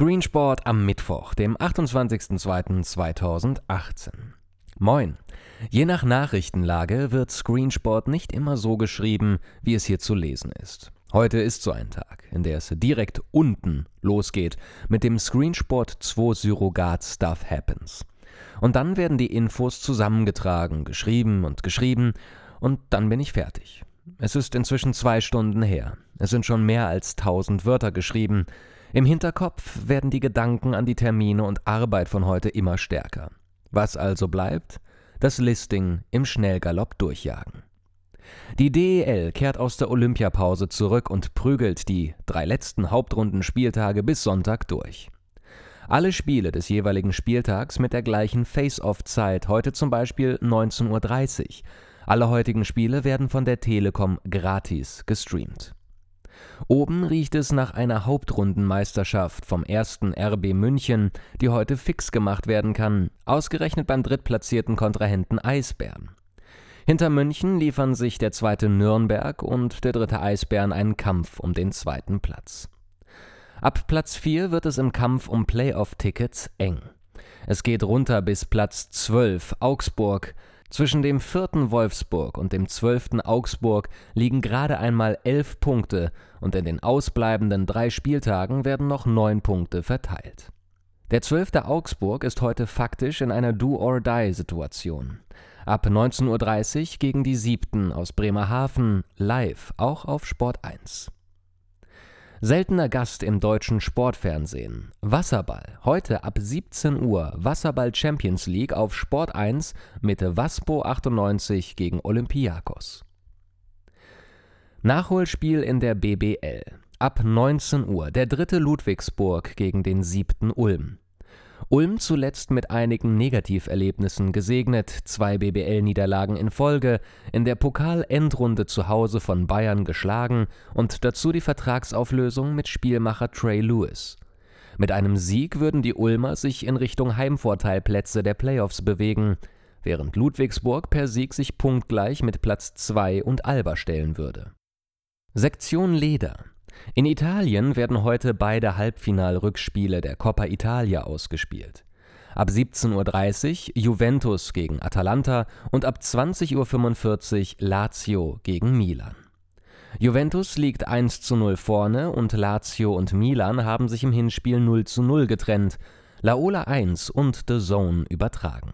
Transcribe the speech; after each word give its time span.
Screensport 0.00 0.66
am 0.66 0.86
Mittwoch, 0.86 1.34
dem 1.34 1.58
28.02.2018. 1.58 4.08
Moin. 4.78 5.18
Je 5.68 5.84
nach 5.84 6.04
Nachrichtenlage 6.04 7.12
wird 7.12 7.30
Screensport 7.30 8.08
nicht 8.08 8.32
immer 8.32 8.56
so 8.56 8.78
geschrieben, 8.78 9.40
wie 9.60 9.74
es 9.74 9.84
hier 9.84 9.98
zu 9.98 10.14
lesen 10.14 10.52
ist. 10.52 10.90
Heute 11.12 11.36
ist 11.36 11.62
so 11.62 11.72
ein 11.72 11.90
Tag, 11.90 12.24
in 12.30 12.44
der 12.44 12.56
es 12.56 12.72
direkt 12.74 13.20
unten 13.30 13.84
losgeht 14.00 14.56
mit 14.88 15.04
dem 15.04 15.18
Screensport 15.18 15.98
2 16.00 16.32
Surrogat 16.32 17.04
Stuff 17.04 17.44
Happens. 17.44 18.06
Und 18.62 18.76
dann 18.76 18.96
werden 18.96 19.18
die 19.18 19.34
Infos 19.34 19.82
zusammengetragen, 19.82 20.84
geschrieben 20.84 21.44
und 21.44 21.62
geschrieben 21.62 22.14
und 22.58 22.80
dann 22.88 23.10
bin 23.10 23.20
ich 23.20 23.32
fertig. 23.32 23.82
Es 24.16 24.34
ist 24.34 24.54
inzwischen 24.54 24.94
zwei 24.94 25.20
Stunden 25.20 25.60
her. 25.60 25.98
Es 26.18 26.30
sind 26.30 26.46
schon 26.46 26.64
mehr 26.64 26.86
als 26.86 27.16
tausend 27.16 27.66
Wörter 27.66 27.92
geschrieben. 27.92 28.46
Im 28.92 29.04
Hinterkopf 29.04 29.86
werden 29.86 30.10
die 30.10 30.18
Gedanken 30.18 30.74
an 30.74 30.84
die 30.84 30.96
Termine 30.96 31.44
und 31.44 31.64
Arbeit 31.66 32.08
von 32.08 32.26
heute 32.26 32.48
immer 32.48 32.76
stärker. 32.76 33.30
Was 33.70 33.96
also 33.96 34.26
bleibt? 34.26 34.80
Das 35.20 35.38
Listing 35.38 36.00
im 36.10 36.24
Schnellgalopp 36.24 36.98
durchjagen. 36.98 37.62
Die 38.58 38.72
DEL 38.72 39.30
kehrt 39.32 39.58
aus 39.58 39.76
der 39.76 39.90
Olympiapause 39.90 40.68
zurück 40.68 41.08
und 41.08 41.34
prügelt 41.34 41.88
die 41.88 42.14
drei 42.26 42.44
letzten 42.44 42.90
Hauptrundenspieltage 42.90 44.02
bis 44.02 44.24
Sonntag 44.24 44.66
durch. 44.66 45.08
Alle 45.88 46.12
Spiele 46.12 46.50
des 46.50 46.68
jeweiligen 46.68 47.12
Spieltags 47.12 47.78
mit 47.78 47.92
der 47.92 48.02
gleichen 48.02 48.44
Face-Off-Zeit, 48.44 49.48
heute 49.48 49.72
zum 49.72 49.90
Beispiel 49.90 50.38
19.30 50.42 51.40
Uhr. 51.42 51.68
Alle 52.06 52.28
heutigen 52.28 52.64
Spiele 52.64 53.04
werden 53.04 53.28
von 53.28 53.44
der 53.44 53.60
Telekom 53.60 54.18
gratis 54.28 55.04
gestreamt. 55.06 55.74
Oben 56.68 57.04
riecht 57.04 57.34
es 57.34 57.52
nach 57.52 57.72
einer 57.72 58.06
Hauptrundenmeisterschaft 58.06 59.46
vom 59.46 59.64
ersten 59.64 60.12
RB 60.12 60.52
München, 60.54 61.10
die 61.40 61.48
heute 61.48 61.76
fix 61.76 62.12
gemacht 62.12 62.46
werden 62.46 62.72
kann, 62.72 63.10
ausgerechnet 63.24 63.86
beim 63.86 64.02
drittplatzierten 64.02 64.76
Kontrahenten 64.76 65.38
Eisbären. 65.38 66.10
Hinter 66.86 67.10
München 67.10 67.58
liefern 67.58 67.94
sich 67.94 68.18
der 68.18 68.32
zweite 68.32 68.68
Nürnberg 68.68 69.42
und 69.42 69.84
der 69.84 69.92
dritte 69.92 70.20
Eisbären 70.20 70.72
einen 70.72 70.96
Kampf 70.96 71.38
um 71.38 71.54
den 71.54 71.72
zweiten 71.72 72.20
Platz. 72.20 72.68
Ab 73.60 73.86
Platz 73.86 74.16
4 74.16 74.50
wird 74.50 74.66
es 74.66 74.78
im 74.78 74.90
Kampf 74.90 75.28
um 75.28 75.46
Playoff-Tickets 75.46 76.50
eng. 76.58 76.80
Es 77.46 77.62
geht 77.62 77.82
runter 77.82 78.22
bis 78.22 78.44
Platz 78.44 78.90
12 78.90 79.56
Augsburg, 79.60 80.34
zwischen 80.70 81.02
dem 81.02 81.20
vierten 81.20 81.70
Wolfsburg 81.70 82.38
und 82.38 82.52
dem 82.52 82.68
zwölften 82.68 83.20
Augsburg 83.20 83.88
liegen 84.14 84.40
gerade 84.40 84.78
einmal 84.78 85.18
elf 85.24 85.60
Punkte 85.60 86.12
und 86.40 86.54
in 86.54 86.64
den 86.64 86.82
ausbleibenden 86.82 87.66
drei 87.66 87.90
Spieltagen 87.90 88.64
werden 88.64 88.86
noch 88.86 89.04
neun 89.04 89.42
Punkte 89.42 89.82
verteilt. 89.82 90.50
Der 91.10 91.22
zwölfte 91.22 91.64
Augsburg 91.64 92.22
ist 92.22 92.40
heute 92.40 92.68
faktisch 92.68 93.20
in 93.20 93.32
einer 93.32 93.52
Do-or-Die-Situation. 93.52 95.18
Ab 95.66 95.86
19.30 95.86 96.80
Uhr 96.80 96.98
gegen 96.98 97.24
die 97.24 97.36
siebten 97.36 97.92
aus 97.92 98.12
Bremerhaven 98.12 99.02
live, 99.16 99.72
auch 99.76 100.04
auf 100.04 100.24
Sport 100.24 100.64
1. 100.64 101.10
Seltener 102.42 102.88
Gast 102.88 103.22
im 103.22 103.38
deutschen 103.38 103.82
Sportfernsehen. 103.82 104.92
Wasserball. 105.02 105.78
Heute 105.84 106.24
ab 106.24 106.38
17 106.40 107.02
Uhr 107.02 107.34
Wasserball 107.36 107.94
Champions 107.94 108.46
League 108.46 108.72
auf 108.72 108.94
Sport 108.94 109.34
1 109.34 109.74
mit 110.00 110.22
Waspo 110.22 110.80
98 110.80 111.76
gegen 111.76 112.00
Olympiakos. 112.02 113.04
Nachholspiel 114.80 115.60
in 115.60 115.80
der 115.80 115.94
BBL. 115.94 116.62
Ab 116.98 117.20
19 117.22 117.86
Uhr 117.86 118.10
der 118.10 118.24
dritte 118.24 118.56
Ludwigsburg 118.56 119.54
gegen 119.56 119.82
den 119.82 120.02
siebten 120.02 120.50
Ulm. 120.50 120.99
Ulm 121.68 122.00
zuletzt 122.00 122.50
mit 122.50 122.70
einigen 122.70 123.16
Negativerlebnissen 123.16 124.32
gesegnet, 124.32 124.90
zwei 125.04 125.38
BBL-Niederlagen 125.38 126.36
in 126.36 126.50
Folge, 126.50 127.00
in 127.32 127.44
der 127.44 127.54
Pokal-Endrunde 127.54 128.66
zu 128.66 128.88
Hause 128.88 129.20
von 129.20 129.46
Bayern 129.46 129.84
geschlagen 129.84 130.46
und 130.74 131.04
dazu 131.04 131.32
die 131.32 131.40
Vertragsauflösung 131.40 132.54
mit 132.54 132.68
Spielmacher 132.68 133.30
Trey 133.30 133.60
Lewis. 133.60 134.16
Mit 134.78 134.92
einem 134.92 135.16
Sieg 135.16 135.60
würden 135.60 135.82
die 135.82 135.94
Ulmer 135.94 136.36
sich 136.36 136.66
in 136.66 136.76
Richtung 136.76 137.16
Heimvorteilplätze 137.16 138.22
der 138.22 138.34
Playoffs 138.34 138.82
bewegen, 138.82 139.36
während 139.82 140.16
Ludwigsburg 140.16 140.90
per 140.90 141.06
Sieg 141.06 141.34
sich 141.34 141.58
punktgleich 141.58 142.22
mit 142.22 142.42
Platz 142.42 142.74
2 142.74 143.22
und 143.22 143.44
Alba 143.44 143.76
stellen 143.76 144.16
würde. 144.16 144.52
Sektion 145.34 145.94
Leder 145.94 146.49
in 146.94 147.06
Italien 147.06 147.76
werden 147.76 148.02
heute 148.02 148.34
beide 148.34 148.76
Halbfinalrückspiele 148.76 150.00
der 150.00 150.16
Coppa 150.16 150.44
Italia 150.44 151.02
ausgespielt. 151.02 151.84
Ab 152.34 152.48
17.30 152.48 153.68
Uhr 153.68 153.82
Juventus 153.82 154.52
gegen 154.52 154.80
Atalanta 154.80 155.46
und 155.70 155.84
ab 155.84 155.98
20.45 156.00 157.62
Uhr 157.62 157.68
Lazio 157.68 158.40
gegen 158.42 158.76
Milan. 158.78 159.16
Juventus 159.98 160.56
liegt 160.56 160.86
1 160.86 161.20
zu 161.20 161.36
0 161.36 161.56
vorne 161.56 162.10
und 162.10 162.32
Lazio 162.32 162.94
und 162.94 163.12
Milan 163.12 163.64
haben 163.64 163.88
sich 163.88 164.04
im 164.04 164.12
Hinspiel 164.12 164.60
0 164.60 164.84
zu 164.84 165.02
0 165.02 165.26
getrennt, 165.26 165.78
Laola 166.20 166.62
1 166.62 167.10
und 167.10 167.44
The 167.48 167.58
Zone 167.58 168.04
übertragen. 168.08 168.72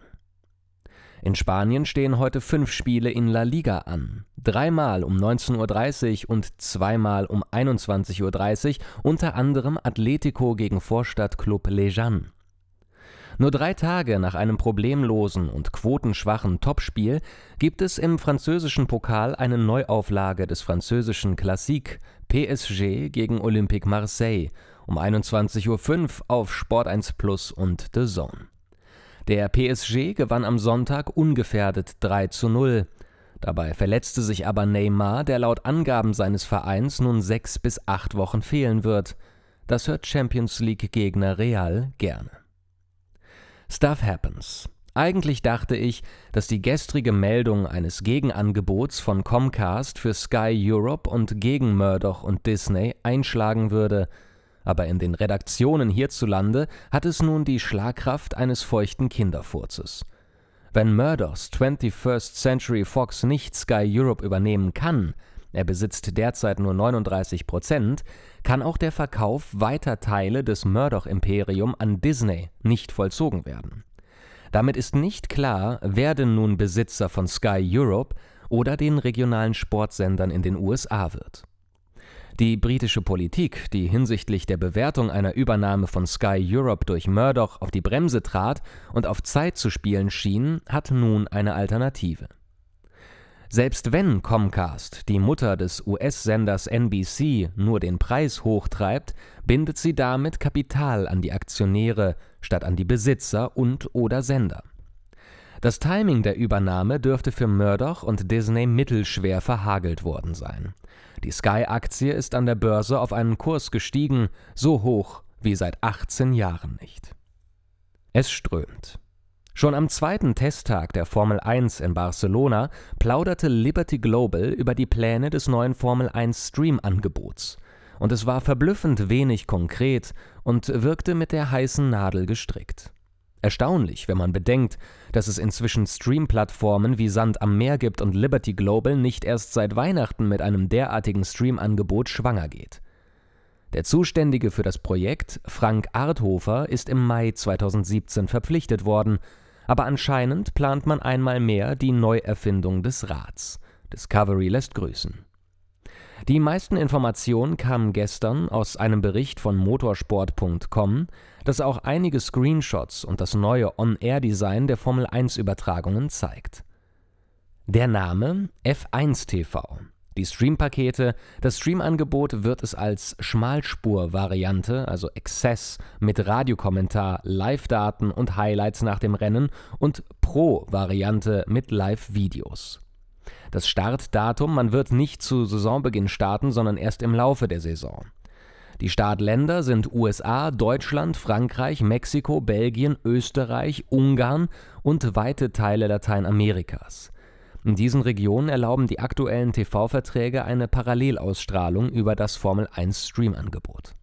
In 1.21 1.35
Spanien 1.35 1.85
stehen 1.85 2.19
heute 2.19 2.41
fünf 2.41 2.71
Spiele 2.71 3.09
in 3.11 3.27
La 3.27 3.43
Liga 3.43 3.79
an. 3.79 4.25
Dreimal 4.37 5.03
um 5.03 5.17
19.30 5.17 6.25
Uhr 6.25 6.29
und 6.29 6.61
zweimal 6.61 7.25
um 7.25 7.43
21.30 7.51 8.79
Uhr, 8.79 8.85
unter 9.03 9.35
anderem 9.35 9.79
Atletico 9.81 10.55
gegen 10.55 10.79
Vorstadtclub 10.79 11.67
Lejan. 11.67 12.31
Nur 13.39 13.51
drei 13.51 13.75
Tage 13.75 14.19
nach 14.19 14.33
einem 14.33 14.57
problemlosen 14.57 15.49
und 15.49 15.71
quotenschwachen 15.71 16.59
Topspiel 16.59 17.21
gibt 17.59 17.83
es 17.83 17.99
im 17.99 18.17
französischen 18.17 18.87
Pokal 18.87 19.35
eine 19.35 19.59
Neuauflage 19.59 20.47
des 20.47 20.61
französischen 20.61 21.35
Classique 21.35 21.99
PSG 22.29 23.09
gegen 23.09 23.39
Olympique 23.39 23.87
Marseille 23.87 24.49
um 24.87 24.97
21.05 24.97 25.69
Uhr 25.69 26.25
auf 26.27 26.53
Sport 26.53 26.87
1 26.87 27.13
Plus 27.13 27.51
und 27.51 27.87
The 27.93 28.05
Zone. 28.05 28.47
Der 29.27 29.49
PSG 29.49 30.13
gewann 30.13 30.45
am 30.45 30.57
Sonntag 30.57 31.17
ungefährdet 31.17 31.97
3 31.99 32.27
zu 32.27 32.47
0. 32.47 32.87
Dabei 33.41 33.73
verletzte 33.73 34.21
sich 34.21 34.47
aber 34.47 34.65
Neymar, 34.65 35.25
der 35.25 35.39
laut 35.39 35.65
Angaben 35.65 36.13
seines 36.13 36.45
Vereins 36.45 37.01
nun 37.01 37.21
sechs 37.21 37.59
bis 37.59 37.81
acht 37.87 38.15
Wochen 38.15 38.41
fehlen 38.41 38.85
wird. 38.85 39.17
Das 39.67 39.89
hört 39.89 40.07
Champions 40.07 40.59
League-Gegner 40.59 41.37
Real 41.37 41.91
gerne. 41.97 42.31
Stuff 43.69 44.01
happens. 44.01 44.69
Eigentlich 44.93 45.41
dachte 45.41 45.75
ich, 45.75 46.03
dass 46.31 46.47
die 46.47 46.61
gestrige 46.61 47.11
Meldung 47.11 47.67
eines 47.67 48.03
Gegenangebots 48.03 49.01
von 49.01 49.25
Comcast 49.25 49.99
für 49.99 50.13
Sky 50.13 50.55
Europe 50.71 51.09
und 51.09 51.41
gegen 51.41 51.75
Murdoch 51.75 52.23
und 52.23 52.45
Disney 52.45 52.95
einschlagen 53.03 53.71
würde– 53.71 54.07
aber 54.67 54.85
in 54.87 54.99
den 54.99 55.15
Redaktionen 55.15 55.89
hierzulande 55.89 56.67
hat 56.91 57.05
es 57.05 57.21
nun 57.21 57.45
die 57.45 57.59
Schlagkraft 57.59 58.35
eines 58.35 58.63
feuchten 58.63 59.07
Kinderfurzes. 59.07 60.05
Wenn 60.73 60.93
Murdochs 60.93 61.49
21st 61.53 62.33
Century 62.33 62.83
Fox 62.83 63.23
nicht 63.23 63.55
Sky 63.55 63.87
Europe 63.89 64.25
übernehmen 64.25 64.73
kann, 64.73 65.13
er 65.53 65.63
besitzt 65.63 66.17
derzeit 66.17 66.59
nur 66.59 66.73
39 66.73 67.47
Prozent, 67.47 68.03
kann 68.43 68.61
auch 68.61 68.75
der 68.77 68.91
Verkauf 68.91 69.47
weiter 69.53 70.01
Teile 70.01 70.43
des 70.43 70.65
Murdoch-Imperium 70.65 71.73
an 71.79 72.01
Disney 72.01 72.49
nicht 72.61 72.91
vollzogen 72.91 73.45
werden. 73.45 73.85
Damit 74.51 74.75
ist 74.75 74.95
nicht 74.95 75.29
klar, 75.29 75.79
wer 75.81 76.13
denn 76.13 76.35
nun 76.35 76.57
Besitzer 76.57 77.07
von 77.07 77.27
Sky 77.29 77.65
Europe 77.71 78.15
oder 78.49 78.75
den 78.75 78.97
regionalen 78.97 79.53
Sportsendern 79.53 80.29
in 80.29 80.41
den 80.41 80.57
USA 80.57 81.13
wird. 81.13 81.43
Die 82.39 82.55
britische 82.55 83.01
Politik, 83.01 83.71
die 83.71 83.87
hinsichtlich 83.87 84.45
der 84.45 84.57
Bewertung 84.57 85.09
einer 85.09 85.33
Übernahme 85.33 85.87
von 85.87 86.05
Sky 86.05 86.37
Europe 86.47 86.85
durch 86.85 87.07
Murdoch 87.07 87.61
auf 87.61 87.71
die 87.71 87.81
Bremse 87.81 88.21
trat 88.21 88.61
und 88.93 89.07
auf 89.07 89.23
Zeit 89.23 89.57
zu 89.57 89.71
spielen 89.71 90.11
schien, 90.11 90.61
hat 90.69 90.91
nun 90.91 91.27
eine 91.27 91.55
Alternative. 91.55 92.27
Selbst 93.49 93.91
wenn 93.91 94.21
Comcast, 94.21 95.09
die 95.09 95.17
Mutter 95.17 95.57
des 95.57 95.87
US-Senders 95.87 96.67
NBC, 96.67 97.49
nur 97.55 97.79
den 97.79 97.97
Preis 97.97 98.43
hochtreibt, 98.43 99.15
bindet 99.43 99.79
sie 99.79 99.95
damit 99.95 100.39
Kapital 100.39 101.07
an 101.07 101.23
die 101.23 101.31
Aktionäre 101.31 102.17
statt 102.41 102.63
an 102.63 102.75
die 102.75 102.85
Besitzer 102.85 103.57
und 103.57 103.89
oder 103.93 104.21
Sender. 104.21 104.61
Das 105.61 105.79
Timing 105.79 106.21
der 106.21 106.37
Übernahme 106.37 106.99
dürfte 106.99 107.31
für 107.31 107.47
Murdoch 107.47 108.03
und 108.03 108.29
Disney 108.29 108.67
mittelschwer 108.67 109.41
verhagelt 109.41 110.03
worden 110.03 110.35
sein. 110.35 110.75
Die 111.23 111.31
Sky-Aktie 111.31 112.13
ist 112.13 112.35
an 112.35 112.45
der 112.45 112.55
Börse 112.55 112.99
auf 112.99 113.13
einen 113.13 113.37
Kurs 113.37 113.71
gestiegen, 113.71 114.29
so 114.55 114.83
hoch 114.83 115.23
wie 115.41 115.55
seit 115.55 115.81
18 115.83 116.33
Jahren 116.33 116.77
nicht. 116.81 117.15
Es 118.13 118.29
strömt. 118.31 118.99
Schon 119.53 119.73
am 119.73 119.89
zweiten 119.89 120.35
Testtag 120.35 120.93
der 120.93 121.07
Formel 121.07 121.39
1 121.39 121.79
in 121.79 121.95
Barcelona 121.95 122.69
plauderte 122.99 123.47
Liberty 123.47 123.97
Global 123.97 124.49
über 124.49 124.75
die 124.75 124.85
Pläne 124.85 125.31
des 125.31 125.47
neuen 125.47 125.73
Formel 125.73 126.09
1 126.09 126.49
Stream-Angebots. 126.49 127.57
und 127.99 128.11
es 128.11 128.25
war 128.25 128.41
verblüffend 128.41 129.09
wenig 129.09 129.47
konkret 129.47 130.13
und 130.43 130.71
wirkte 130.83 131.15
mit 131.15 131.31
der 131.31 131.49
heißen 131.49 131.89
Nadel 131.89 132.25
gestrickt. 132.25 132.91
Erstaunlich, 133.41 134.07
wenn 134.07 134.17
man 134.17 134.33
bedenkt, 134.33 134.77
dass 135.11 135.27
es 135.27 135.37
inzwischen 135.37 135.85
Stream-Plattformen 135.85 136.97
wie 136.97 137.09
Sand 137.09 137.41
am 137.41 137.57
Meer 137.57 137.77
gibt 137.77 138.01
und 138.01 138.15
Liberty 138.15 138.53
Global 138.53 138.95
nicht 138.95 139.23
erst 139.23 139.53
seit 139.53 139.75
Weihnachten 139.75 140.27
mit 140.27 140.41
einem 140.41 140.69
derartigen 140.69 141.23
Stream-Angebot 141.23 142.09
schwanger 142.09 142.47
geht. 142.49 142.81
Der 143.73 143.83
Zuständige 143.83 144.49
für 144.49 144.63
das 144.63 144.77
Projekt, 144.77 145.39
Frank 145.45 145.87
Arthofer, 145.91 146.69
ist 146.69 146.89
im 146.89 147.05
Mai 147.05 147.31
2017 147.31 148.27
verpflichtet 148.27 148.85
worden, 148.85 149.19
aber 149.67 149.85
anscheinend 149.85 150.53
plant 150.53 150.85
man 150.85 151.01
einmal 151.01 151.39
mehr 151.39 151.75
die 151.75 151.91
Neuerfindung 151.91 152.81
des 152.81 153.09
Rats. 153.09 153.59
Discovery 153.91 154.47
lässt 154.47 154.73
grüßen. 154.73 155.26
Die 156.27 156.39
meisten 156.39 156.75
Informationen 156.75 157.57
kamen 157.57 157.93
gestern 157.93 158.49
aus 158.49 158.75
einem 158.75 159.01
Bericht 159.01 159.39
von 159.39 159.55
motorsport.com, 159.55 161.07
das 161.45 161.61
auch 161.61 161.77
einige 161.79 162.19
Screenshots 162.19 163.05
und 163.05 163.21
das 163.21 163.35
neue 163.35 163.77
On-Air-Design 163.79 164.67
der 164.67 164.77
Formel 164.77 165.05
1-Übertragungen 165.05 166.09
zeigt. 166.09 166.63
Der 167.67 167.87
Name 167.87 168.49
F1 168.65 169.27
TV. 169.27 169.79
Die 170.17 170.25
Streampakete, 170.25 171.13
das 171.41 171.57
Streamangebot 171.57 172.43
wird 172.43 172.63
es 172.63 172.73
als 172.73 173.15
Schmalspur-Variante, 173.19 174.87
also 174.87 175.09
Access 175.15 175.77
mit 175.99 176.25
Radiokommentar, 176.25 177.19
Live-Daten 177.23 178.09
und 178.09 178.35
Highlights 178.35 178.81
nach 178.81 178.97
dem 178.97 179.13
Rennen 179.13 179.49
und 179.77 180.03
Pro-Variante 180.21 181.45
mit 181.47 181.69
Live-Videos. 181.69 182.86
Das 183.51 183.67
Startdatum, 183.67 184.53
man 184.53 184.71
wird 184.71 184.91
nicht 184.91 185.21
zu 185.21 185.45
Saisonbeginn 185.45 186.07
starten, 186.07 186.51
sondern 186.51 186.77
erst 186.77 187.01
im 187.01 187.13
Laufe 187.13 187.47
der 187.47 187.61
Saison. 187.61 188.05
Die 188.81 188.89
Startländer 188.89 189.63
sind 189.63 189.91
USA, 189.91 190.51
Deutschland, 190.51 191.17
Frankreich, 191.17 191.81
Mexiko, 191.81 192.41
Belgien, 192.41 192.95
Österreich, 193.03 193.85
Ungarn 193.89 194.49
und 194.83 195.15
weite 195.15 195.51
Teile 195.51 195.87
Lateinamerikas. 195.87 197.11
In 197.63 197.75
diesen 197.75 198.01
Regionen 198.01 198.49
erlauben 198.49 198.87
die 198.87 198.99
aktuellen 198.99 199.51
TV-Verträge 199.51 200.45
eine 200.45 200.67
Parallelausstrahlung 200.67 201.89
über 201.89 202.15
das 202.15 202.35
Formel 202.35 202.69
1 202.71 203.07
Streamangebot. 203.07 203.93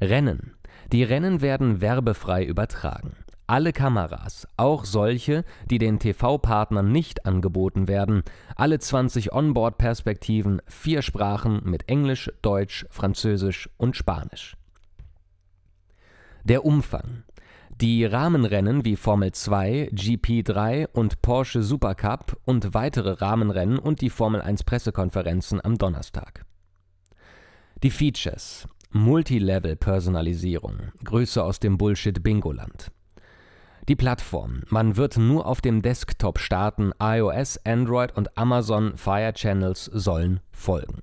Rennen. 0.00 0.56
Die 0.90 1.04
Rennen 1.04 1.42
werden 1.42 1.80
werbefrei 1.80 2.44
übertragen. 2.44 3.14
Alle 3.46 3.72
Kameras, 3.72 4.48
auch 4.56 4.84
solche, 4.84 5.44
die 5.70 5.78
den 5.78 5.98
TV-Partnern 5.98 6.90
nicht 6.90 7.26
angeboten 7.26 7.88
werden, 7.88 8.22
alle 8.56 8.78
20 8.78 9.32
Onboard-Perspektiven, 9.32 10.62
vier 10.66 11.02
Sprachen 11.02 11.60
mit 11.64 11.88
Englisch, 11.88 12.30
Deutsch, 12.40 12.86
Französisch 12.90 13.68
und 13.76 13.96
Spanisch. 13.96 14.56
Der 16.44 16.64
Umfang. 16.64 17.24
Die 17.80 18.04
Rahmenrennen 18.04 18.84
wie 18.84 18.96
Formel 18.96 19.32
2, 19.32 19.90
GP3 19.92 20.88
und 20.92 21.20
Porsche 21.20 21.62
Supercup 21.62 22.38
und 22.44 22.74
weitere 22.74 23.12
Rahmenrennen 23.12 23.78
und 23.78 24.02
die 24.02 24.10
Formel 24.10 24.40
1 24.40 24.62
Pressekonferenzen 24.64 25.64
am 25.64 25.78
Donnerstag. 25.78 26.44
Die 27.82 27.90
Features. 27.90 28.68
Multilevel-Personalisierung. 28.90 30.92
Grüße 31.02 31.42
aus 31.42 31.58
dem 31.58 31.78
Bullshit-Bingoland. 31.78 32.92
Die 33.88 33.96
Plattform. 33.96 34.62
Man 34.68 34.96
wird 34.96 35.16
nur 35.16 35.44
auf 35.44 35.60
dem 35.60 35.82
Desktop 35.82 36.38
starten. 36.38 36.92
iOS, 37.02 37.58
Android 37.64 38.16
und 38.16 38.38
Amazon 38.38 38.96
Fire 38.96 39.32
Channels 39.32 39.86
sollen 39.86 40.38
folgen. 40.52 41.00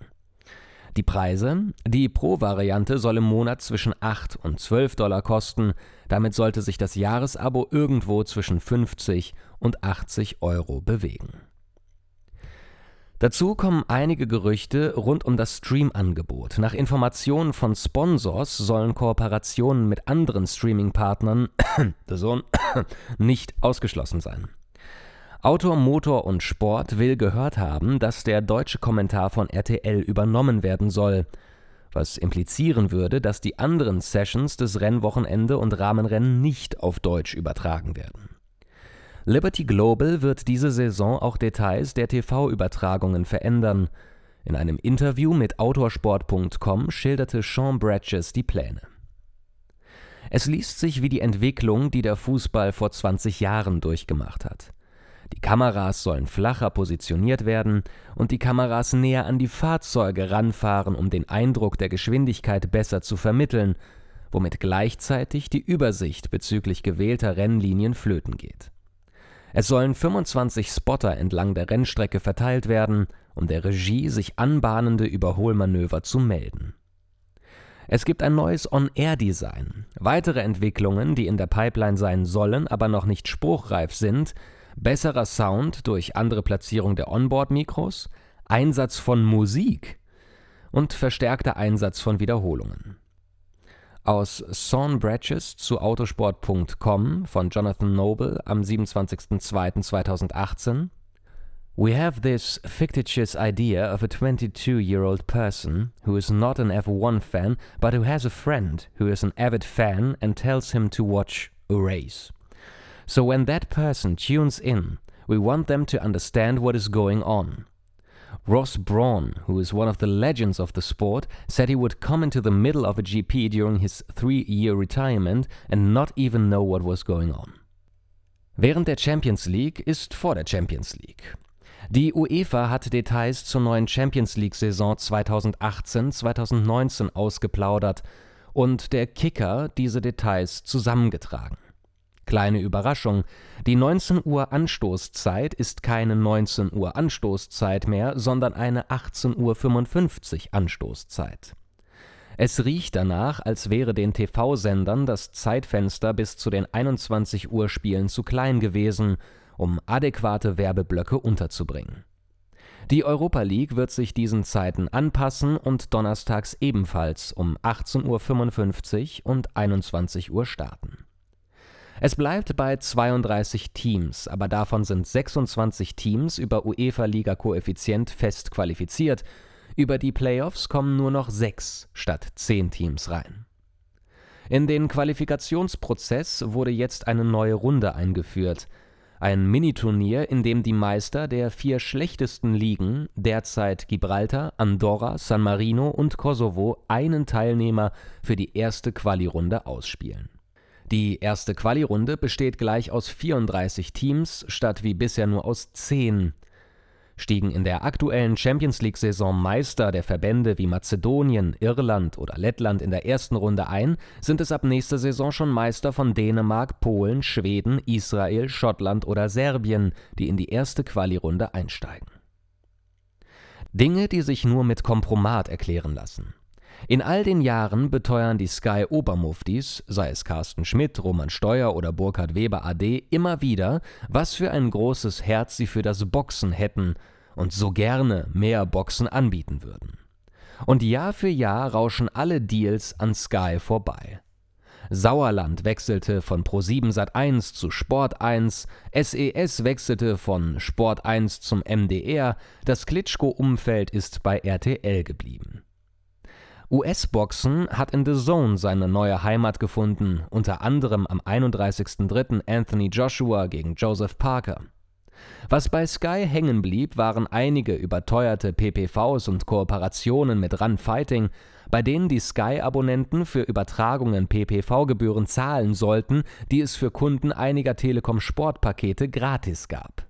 Die 0.96 1.04
Preise? 1.04 1.74
Die 1.86 2.08
Pro-Variante 2.08 2.98
soll 2.98 3.18
im 3.18 3.26
Monat 3.26 3.62
zwischen 3.62 3.94
8 4.00 4.38
und 4.38 4.62
12 4.62 4.96
Dollar 4.96 5.22
kosten. 5.22 5.74
Damit 6.08 6.34
sollte 6.34 6.62
sich 6.62 6.78
das 6.78 6.96
Jahresabo 6.96 7.68
irgendwo 7.70 8.24
zwischen 8.24 8.62
50 8.62 9.34
und 9.60 9.84
80 9.84 10.42
Euro 10.42 10.80
bewegen. 10.80 11.49
Dazu 13.20 13.54
kommen 13.54 13.84
einige 13.90 14.28
Gerüchte 14.28 14.96
rund 14.96 15.26
um 15.26 15.36
das 15.36 15.58
Stream-Angebot. 15.58 16.58
Nach 16.58 16.74
Informationen 16.74 17.52
von 17.52 17.76
Sponsors 17.76 18.56
sollen 18.56 18.96
Kooperationen 18.96 19.90
mit 19.90 20.08
anderen 20.08 20.48
Streaming-Partnern 20.48 21.50
nicht 23.18 23.54
ausgeschlossen 23.60 24.22
sein. 24.22 24.48
Autor, 25.42 25.76
Motor 25.76 26.26
und 26.26 26.44
Sport 26.44 26.98
will 26.98 27.18
gehört 27.18 27.58
haben, 27.58 28.00
dass 28.00 28.24
der 28.24 28.42
deutsche 28.42 28.78
Kommentar 28.78 29.30
von 29.30 29.50
RTL 29.50 30.00
übernommen 30.00 30.64
werden 30.64 30.90
soll, 30.90 31.26
was 31.92 32.18
implizieren 32.18 32.92
würde, 32.92 33.20
dass 33.20 33.42
die 33.42 33.60
anderen 33.60 34.00
Sessions 34.00 34.56
des 34.56 34.80
Rennwochenende 34.80 35.58
und 35.58 35.78
Rahmenrennen 35.78 36.40
nicht 36.40 36.80
auf 36.82 37.02
Deutsch 37.02 37.34
übertragen 37.34 37.98
werden. 37.98 38.29
Liberty 39.26 39.66
Global 39.66 40.22
wird 40.22 40.48
diese 40.48 40.72
Saison 40.72 41.20
auch 41.20 41.38
Details 41.38 41.94
der 41.94 42.08
TV-Übertragungen 42.08 43.26
verändern. 43.26 43.90
In 44.46 44.56
einem 44.56 44.80
Interview 44.82 45.34
mit 45.34 45.60
Autorsport.com 45.60 46.90
schilderte 46.90 47.42
Sean 47.44 47.80
Bratches 47.80 48.34
die 48.34 48.44
Pläne. 48.44 48.82
Es 50.30 50.46
liest 50.46 50.80
sich 50.80 51.02
wie 51.02 51.10
die 51.10 51.22
Entwicklung, 51.22 51.92
die 51.92 52.02
der 52.02 52.16
Fußball 52.16 52.72
vor 52.72 52.92
20 52.92 53.40
Jahren 53.40 53.82
durchgemacht 53.82 54.46
hat. 54.46 54.74
Die 55.34 55.42
Kameras 55.42 56.02
sollen 56.02 56.26
flacher 56.26 56.70
positioniert 56.70 57.46
werden 57.46 57.84
und 58.16 58.32
die 58.32 58.40
Kameras 58.40 58.94
näher 58.94 59.26
an 59.26 59.38
die 59.38 59.48
Fahrzeuge 59.48 60.32
ranfahren, 60.32 60.96
um 60.96 61.10
den 61.10 61.28
Eindruck 61.30 61.78
der 61.78 61.90
Geschwindigkeit 61.90 62.72
besser 62.72 63.02
zu 63.02 63.16
vermitteln, 63.16 63.76
womit 64.32 64.60
gleichzeitig 64.60 65.50
die 65.50 65.62
Übersicht 65.62 66.32
bezüglich 66.32 66.84
gewählter 66.84 67.38
Rennlinien 67.38 67.94
flöten 67.94 68.38
geht. 68.38 68.72
Es 69.54 69.68
sollen 69.68 69.96
25 69.96 70.70
Spotter 70.70 71.18
entlang 71.18 71.56
der 71.56 71.70
Rennstrecke 71.70 72.20
verteilt 72.20 72.68
werden, 72.68 73.08
um 73.36 73.48
der 73.48 73.64
Regie 73.64 74.10
sich 74.10 74.38
anbahnende 74.38 75.06
Überholmanöver 75.06 76.04
zu 76.04 76.20
melden. 76.20 76.76
Es 77.88 78.06
gibt 78.06 78.22
ein 78.22 78.36
neues 78.36 78.72
On-Air-Design. 78.72 79.88
Weitere 80.00 80.42
Entwicklungen, 80.42 81.16
die 81.16 81.26
in 81.26 81.38
der 81.38 81.48
Pipeline 81.48 81.98
sein 81.98 82.24
sollen, 82.24 82.68
aber 82.68 82.88
noch 82.88 83.06
nicht 83.06 83.28
spruchreif 83.28 83.94
sind, 83.94 84.36
besserer 84.76 85.26
Sound 85.26 85.88
durch 85.88 86.16
andere 86.16 86.44
Platzierung 86.44 86.96
der 86.96 87.08
Onboard-Mikros, 87.12 88.10
Einsatz 88.46 89.00
von 89.00 89.24
Musik 89.24 90.00
und 90.72 90.94
verstärkter 90.94 91.58
Einsatz 91.58 92.00
von 92.00 92.20
Wiederholungen. 92.20 92.98
Aus 94.10 94.42
Sean 94.54 94.98
Bratches 94.98 95.56
zu 95.56 95.80
Autosport.com 95.80 97.26
von 97.26 97.50
Jonathan 97.52 97.96
Noble 97.96 98.40
am 98.48 98.64
27.02.2018 98.64 100.90
We 101.76 101.94
have 101.94 102.22
this 102.22 102.60
fictitious 102.66 103.36
idea 103.36 103.86
of 103.86 104.02
a 104.02 104.08
22-year-old 104.08 105.28
person 105.28 105.92
who 106.06 106.18
is 106.18 106.32
not 106.32 106.58
an 106.58 106.70
F1 106.70 107.22
fan 107.22 107.56
but 107.80 107.94
who 107.94 108.02
has 108.02 108.26
a 108.26 108.32
friend 108.32 108.88
who 108.96 109.08
is 109.08 109.22
an 109.22 109.32
avid 109.38 109.64
fan 109.64 110.18
and 110.20 110.36
tells 110.36 110.72
him 110.72 110.90
to 110.90 111.04
watch 111.04 111.52
a 111.70 111.76
race. 111.76 112.32
So 113.06 113.24
when 113.24 113.46
that 113.46 113.70
person 113.70 114.16
tunes 114.16 114.60
in, 114.60 114.98
we 115.28 115.38
want 115.38 115.68
them 115.68 115.86
to 115.86 116.02
understand 116.02 116.58
what 116.58 116.76
is 116.76 116.88
going 116.88 117.22
on. 117.22 117.68
Ross 118.48 118.78
Brawn, 118.78 119.34
who 119.46 119.60
is 119.60 119.74
one 119.74 119.88
of 119.88 120.00
the 120.00 120.08
legends 120.08 120.60
of 120.60 120.74
the 120.74 120.82
sport, 120.82 121.28
said 121.48 121.70
he 121.70 121.76
would 121.76 122.00
come 122.00 122.24
into 122.24 122.42
the 122.42 122.52
middle 122.52 122.86
of 122.86 122.98
a 122.98 123.04
GP 123.04 123.50
during 123.50 123.80
his 123.80 124.04
three-year 124.14 124.74
retirement 124.74 125.48
and 125.70 125.94
not 125.94 126.12
even 126.16 126.50
know 126.50 126.64
what 126.64 126.82
was 126.82 127.04
going 127.04 127.32
on. 127.32 127.54
Während 128.58 128.88
der 128.88 128.98
Champions 128.98 129.46
League 129.46 129.82
ist 129.86 130.14
vor 130.14 130.36
der 130.36 130.46
Champions 130.46 130.98
League. 130.98 131.24
Die 131.90 132.14
UEFA 132.14 132.70
hat 132.70 132.92
Details 132.92 133.46
zur 133.46 133.62
neuen 133.62 133.88
Champions 133.88 134.36
League-Saison 134.36 134.96
2018-2019 134.96 137.12
ausgeplaudert 137.14 138.04
und 138.54 138.94
der 138.94 139.08
Kicker 139.08 139.70
diese 139.70 140.02
Details 140.02 140.64
zusammengetragen. 140.64 141.58
Kleine 142.30 142.60
Überraschung, 142.60 143.24
die 143.66 143.76
19 143.76 144.22
Uhr 144.24 144.54
Anstoßzeit 144.54 145.56
ist 145.56 145.82
keine 145.82 146.16
19 146.16 146.72
Uhr 146.72 146.96
Anstoßzeit 146.96 147.88
mehr, 147.88 148.20
sondern 148.20 148.54
eine 148.54 148.86
18.55 148.90 150.36
Uhr 150.36 150.48
Anstoßzeit. 150.52 151.56
Es 152.38 152.64
riecht 152.66 152.96
danach, 152.96 153.40
als 153.40 153.72
wäre 153.72 153.96
den 153.96 154.14
TV-Sendern 154.14 155.08
das 155.08 155.32
Zeitfenster 155.32 156.14
bis 156.14 156.38
zu 156.38 156.52
den 156.52 156.72
21 156.72 157.52
Uhr 157.52 157.68
Spielen 157.68 158.10
zu 158.10 158.22
klein 158.22 158.60
gewesen, 158.60 159.18
um 159.58 159.80
adäquate 159.88 160.60
Werbeblöcke 160.60 161.18
unterzubringen. 161.18 162.06
Die 162.92 163.04
Europa 163.04 163.42
League 163.42 163.76
wird 163.76 163.90
sich 163.90 164.14
diesen 164.14 164.44
Zeiten 164.44 164.88
anpassen 164.88 165.58
und 165.58 165.96
donnerstags 165.96 166.56
ebenfalls 166.62 167.32
um 167.32 167.58
18.55 167.64 169.22
Uhr 169.26 169.32
und 169.32 169.58
21 169.58 170.30
Uhr 170.30 170.46
starten. 170.46 171.09
Es 172.02 172.16
bleibt 172.16 172.56
bei 172.56 172.78
32 172.78 173.72
Teams, 173.74 174.30
aber 174.30 174.48
davon 174.48 174.86
sind 174.86 175.06
26 175.06 175.96
Teams 175.98 176.38
über 176.38 176.66
UEFA-Liga-Koeffizient 176.66 178.10
fest 178.10 178.52
qualifiziert. 178.52 179.24
Über 179.76 179.98
die 179.98 180.14
Playoffs 180.14 180.70
kommen 180.70 180.96
nur 180.96 181.12
noch 181.12 181.30
sechs 181.30 181.90
statt 181.94 182.28
zehn 182.36 182.72
Teams 182.72 183.10
rein. 183.10 183.46
In 184.48 184.66
den 184.66 184.88
Qualifikationsprozess 184.88 186.46
wurde 186.48 186.72
jetzt 186.72 187.08
eine 187.08 187.26
neue 187.26 187.54
Runde 187.54 187.96
eingeführt. 187.96 188.70
Ein 189.20 189.46
Miniturnier, 189.52 190.30
in 190.30 190.42
dem 190.42 190.64
die 190.64 190.74
Meister 190.74 191.28
der 191.28 191.52
vier 191.52 191.80
schlechtesten 191.80 192.54
Ligen, 192.54 193.10
derzeit 193.16 193.90
Gibraltar, 193.90 194.54
Andorra, 194.56 195.18
San 195.18 195.42
Marino 195.42 195.90
und 195.90 196.16
Kosovo, 196.16 196.78
einen 196.88 197.26
Teilnehmer 197.26 197.92
für 198.24 198.38
die 198.38 198.58
erste 198.58 198.94
Quali-Runde 198.94 199.66
ausspielen. 199.66 200.30
Die 200.92 201.20
erste 201.20 201.54
Quali-Runde 201.54 202.18
besteht 202.18 202.58
gleich 202.58 202.92
aus 202.92 203.10
34 203.10 203.94
Teams 203.94 204.46
statt 204.48 204.84
wie 204.84 204.94
bisher 204.94 205.28
nur 205.28 205.46
aus 205.46 205.72
10 205.72 206.34
stiegen 207.20 207.52
in 207.52 207.64
der 207.64 207.84
aktuellen 207.84 208.38
Champions 208.38 208.82
League-Saison 208.82 209.40
Meister 209.40 209.92
der 209.92 210.04
Verbände 210.04 210.58
wie 210.58 210.68
Mazedonien, 210.68 211.56
Irland 211.60 212.18
oder 212.18 212.38
Lettland 212.38 212.82
in 212.82 212.92
der 212.92 213.06
ersten 213.06 213.36
Runde 213.36 213.68
ein, 213.68 213.98
sind 214.22 214.42
es 214.42 214.52
ab 214.52 214.64
nächster 214.64 214.98
Saison 214.98 215.32
schon 215.32 215.50
Meister 215.50 215.94
von 215.94 216.14
Dänemark, 216.14 216.80
Polen, 216.80 217.22
Schweden, 217.22 217.80
Israel, 217.86 218.50
Schottland 218.50 219.06
oder 219.06 219.30
Serbien, 219.30 219.94
die 220.18 220.30
in 220.30 220.38
die 220.38 220.50
erste 220.50 220.84
Quali-Runde 220.84 221.54
einsteigen. 221.54 222.08
Dinge, 223.74 224.08
die 224.08 224.22
sich 224.22 224.46
nur 224.46 224.64
mit 224.64 224.84
Kompromat 224.84 225.50
erklären 225.50 225.94
lassen. 225.94 226.34
In 226.88 227.02
all 227.02 227.24
den 227.24 227.42
Jahren 227.42 227.92
beteuern 227.92 228.38
die 228.38 228.48
Sky 228.48 228.86
Obermuftis, 228.90 229.84
sei 229.88 230.10
es 230.10 230.24
Carsten 230.24 230.66
Schmidt, 230.66 231.04
Roman 231.04 231.30
Steuer 231.30 231.76
oder 231.76 231.92
Burkhard 231.92 232.36
Weber 232.36 232.66
AD, 232.66 233.04
immer 233.10 233.42
wieder, 233.42 233.82
was 234.08 234.34
für 234.34 234.52
ein 234.52 234.70
großes 234.70 235.26
Herz 235.26 235.58
sie 235.58 235.68
für 235.68 235.82
das 235.82 236.06
Boxen 236.06 236.52
hätten 236.52 236.96
und 237.36 237.54
so 237.54 237.72
gerne 237.72 238.28
mehr 238.34 238.66
Boxen 238.66 239.08
anbieten 239.08 239.62
würden. 239.64 239.98
Und 240.66 240.84
Jahr 240.84 241.14
für 241.14 241.30
Jahr 241.30 241.72
rauschen 241.72 242.10
alle 242.10 242.42
Deals 242.42 243.00
an 243.00 243.14
Sky 243.14 243.60
vorbei. 243.60 244.22
Sauerland 244.90 245.66
wechselte 245.66 246.22
von 246.22 246.44
Pro7 246.44 246.92
Sat1 246.92 247.54
zu 247.54 247.70
Sport 247.70 248.22
1, 248.22 248.68
SES 248.94 249.64
wechselte 249.64 250.18
von 250.18 250.60
Sport 250.60 251.06
1 251.06 251.42
zum 251.42 251.60
MDR, 251.60 252.36
das 252.66 252.88
Klitschko-Umfeld 252.88 253.92
ist 253.92 254.24
bei 254.24 254.40
RTL 254.40 255.04
geblieben. 255.04 255.64
US-Boxen 256.72 257.68
hat 257.70 257.96
in 257.96 258.06
The 258.06 258.14
Zone 258.14 258.56
seine 258.56 258.88
neue 258.88 259.24
Heimat 259.24 259.60
gefunden, 259.60 260.22
unter 260.30 260.62
anderem 260.62 261.08
am 261.08 261.20
31.03. 261.20 262.42
Anthony 262.48 262.90
Joshua 262.90 263.48
gegen 263.48 263.74
Joseph 263.74 264.20
Parker. 264.20 264.62
Was 265.50 265.68
bei 265.70 265.88
Sky 265.88 266.28
hängen 266.28 266.62
blieb, 266.62 266.96
waren 266.96 267.26
einige 267.26 267.74
überteuerte 267.74 268.54
PPVs 268.54 269.28
und 269.28 269.48
Kooperationen 269.48 270.40
mit 270.40 270.62
Run 270.62 270.78
Fighting, 270.78 271.30
bei 271.72 271.82
denen 271.82 272.08
die 272.08 272.20
Sky-Abonnenten 272.20 273.26
für 273.26 273.42
Übertragungen 273.42 274.28
PPV-Gebühren 274.28 275.26
zahlen 275.26 275.74
sollten, 275.74 276.22
die 276.52 276.62
es 276.62 276.76
für 276.76 276.92
Kunden 276.92 277.32
einiger 277.32 277.76
Telekom-Sportpakete 277.76 279.10
gratis 279.10 279.70
gab. 279.70 280.09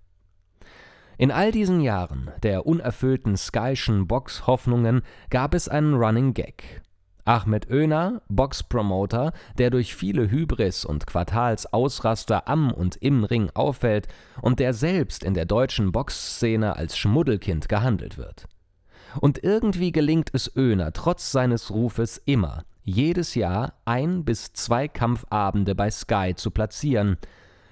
In 1.20 1.32
all 1.32 1.52
diesen 1.52 1.82
Jahren 1.82 2.32
der 2.44 2.66
unerfüllten 2.66 3.36
Skyschen 3.36 4.08
Box-Hoffnungen 4.08 5.02
gab 5.30 5.54
es 5.54 5.68
einen 5.68 5.96
Running 5.96 6.34
Gag. 6.34 6.82
Ahmed 7.26 7.70
Oener, 7.70 8.22
Boxpromoter, 8.30 9.34
der 9.58 9.70
durch 9.70 9.96
viele 9.96 10.32
Hybris 10.32 10.86
und 10.86 11.08
Quartalsausraster 11.08 12.48
am 12.48 12.72
und 12.72 12.96
im 12.96 13.26
Ring 13.26 13.50
auffällt 13.54 14.08
und 14.42 14.60
der 14.60 14.74
selbst 14.74 15.26
in 15.26 15.34
der 15.34 15.44
deutschen 15.44 15.92
Boxszene 15.92 16.78
als 16.78 16.98
Schmuddelkind 16.98 17.68
gehandelt 17.68 18.18
wird. 18.18 18.48
Und 19.20 19.44
irgendwie 19.44 19.92
gelingt 19.92 20.30
es 20.32 20.56
Oener 20.56 20.94
trotz 20.94 21.34
seines 21.34 21.70
Rufes 21.70 22.22
immer, 22.24 22.64
jedes 22.86 23.36
Jahr 23.36 23.74
ein 23.84 24.24
bis 24.24 24.54
zwei 24.54 24.88
Kampfabende 24.88 25.76
bei 25.76 25.92
Sky 25.92 26.32
zu 26.34 26.50
platzieren, 26.50 27.18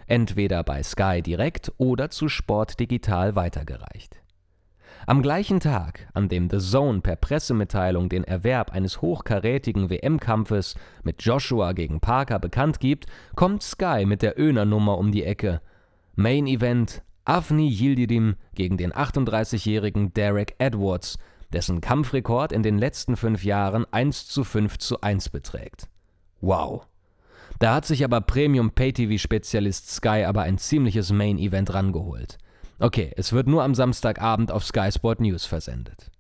entweder 0.08 0.64
bei 0.64 0.82
Sky 0.84 1.22
direkt 1.22 1.72
oder 1.78 2.10
zu 2.10 2.30
Sport 2.30 2.80
Digital 2.80 3.36
weitergereicht. 3.36 4.22
Am 5.06 5.22
gleichen 5.22 5.60
Tag, 5.60 6.08
an 6.14 6.28
dem 6.28 6.50
The 6.50 6.58
Zone 6.58 7.02
per 7.02 7.16
Pressemitteilung 7.16 8.10
den 8.10 8.24
Erwerb 8.24 8.72
eines 8.72 9.02
hochkarätigen 9.02 9.90
WM-Kampfes 9.90 10.76
mit 11.04 11.22
Joshua 11.22 11.72
gegen 11.74 12.02
Parker 12.02 12.40
bekannt 12.40 12.80
gibt, 12.80 13.06
kommt 13.36 13.64
Sky 13.64 14.06
mit 14.06 14.22
der 14.22 14.38
Öner-Nummer 14.38 14.98
um 14.98 15.12
die 15.12 15.24
Ecke. 15.24 15.62
Main 16.16 16.48
Event 16.48 17.04
Avni 17.24 17.70
Yildirim 17.70 18.36
gegen 18.56 18.78
den 18.78 18.92
38-jährigen 18.92 20.14
Derek 20.14 20.56
Edwards, 20.58 21.18
dessen 21.54 21.80
Kampfrekord 21.82 22.52
in 22.52 22.64
den 22.64 22.78
letzten 22.78 23.16
fünf 23.16 23.44
Jahren 23.44 23.86
1 23.92 24.28
zu 24.28 24.44
5 24.44 24.78
zu 24.78 25.02
1 25.02 25.30
beträgt. 25.30 25.88
Wow. 26.42 26.88
Da 27.60 27.76
hat 27.76 27.86
sich 27.86 28.04
aber 28.04 28.22
Premium 28.22 28.72
Pay-TV-Spezialist 28.72 29.90
Sky 29.90 30.26
aber 30.26 30.44
ein 30.44 30.58
ziemliches 30.58 31.12
Main-Event 31.12 31.74
rangeholt. 31.74 32.38
Okay, 32.80 33.12
es 33.18 33.34
wird 33.34 33.48
nur 33.48 33.64
am 33.64 33.74
Samstagabend 33.74 34.52
auf 34.52 34.64
Sky 34.64 34.92
Sport 34.92 35.20
News 35.20 35.46
versendet. 35.46 36.12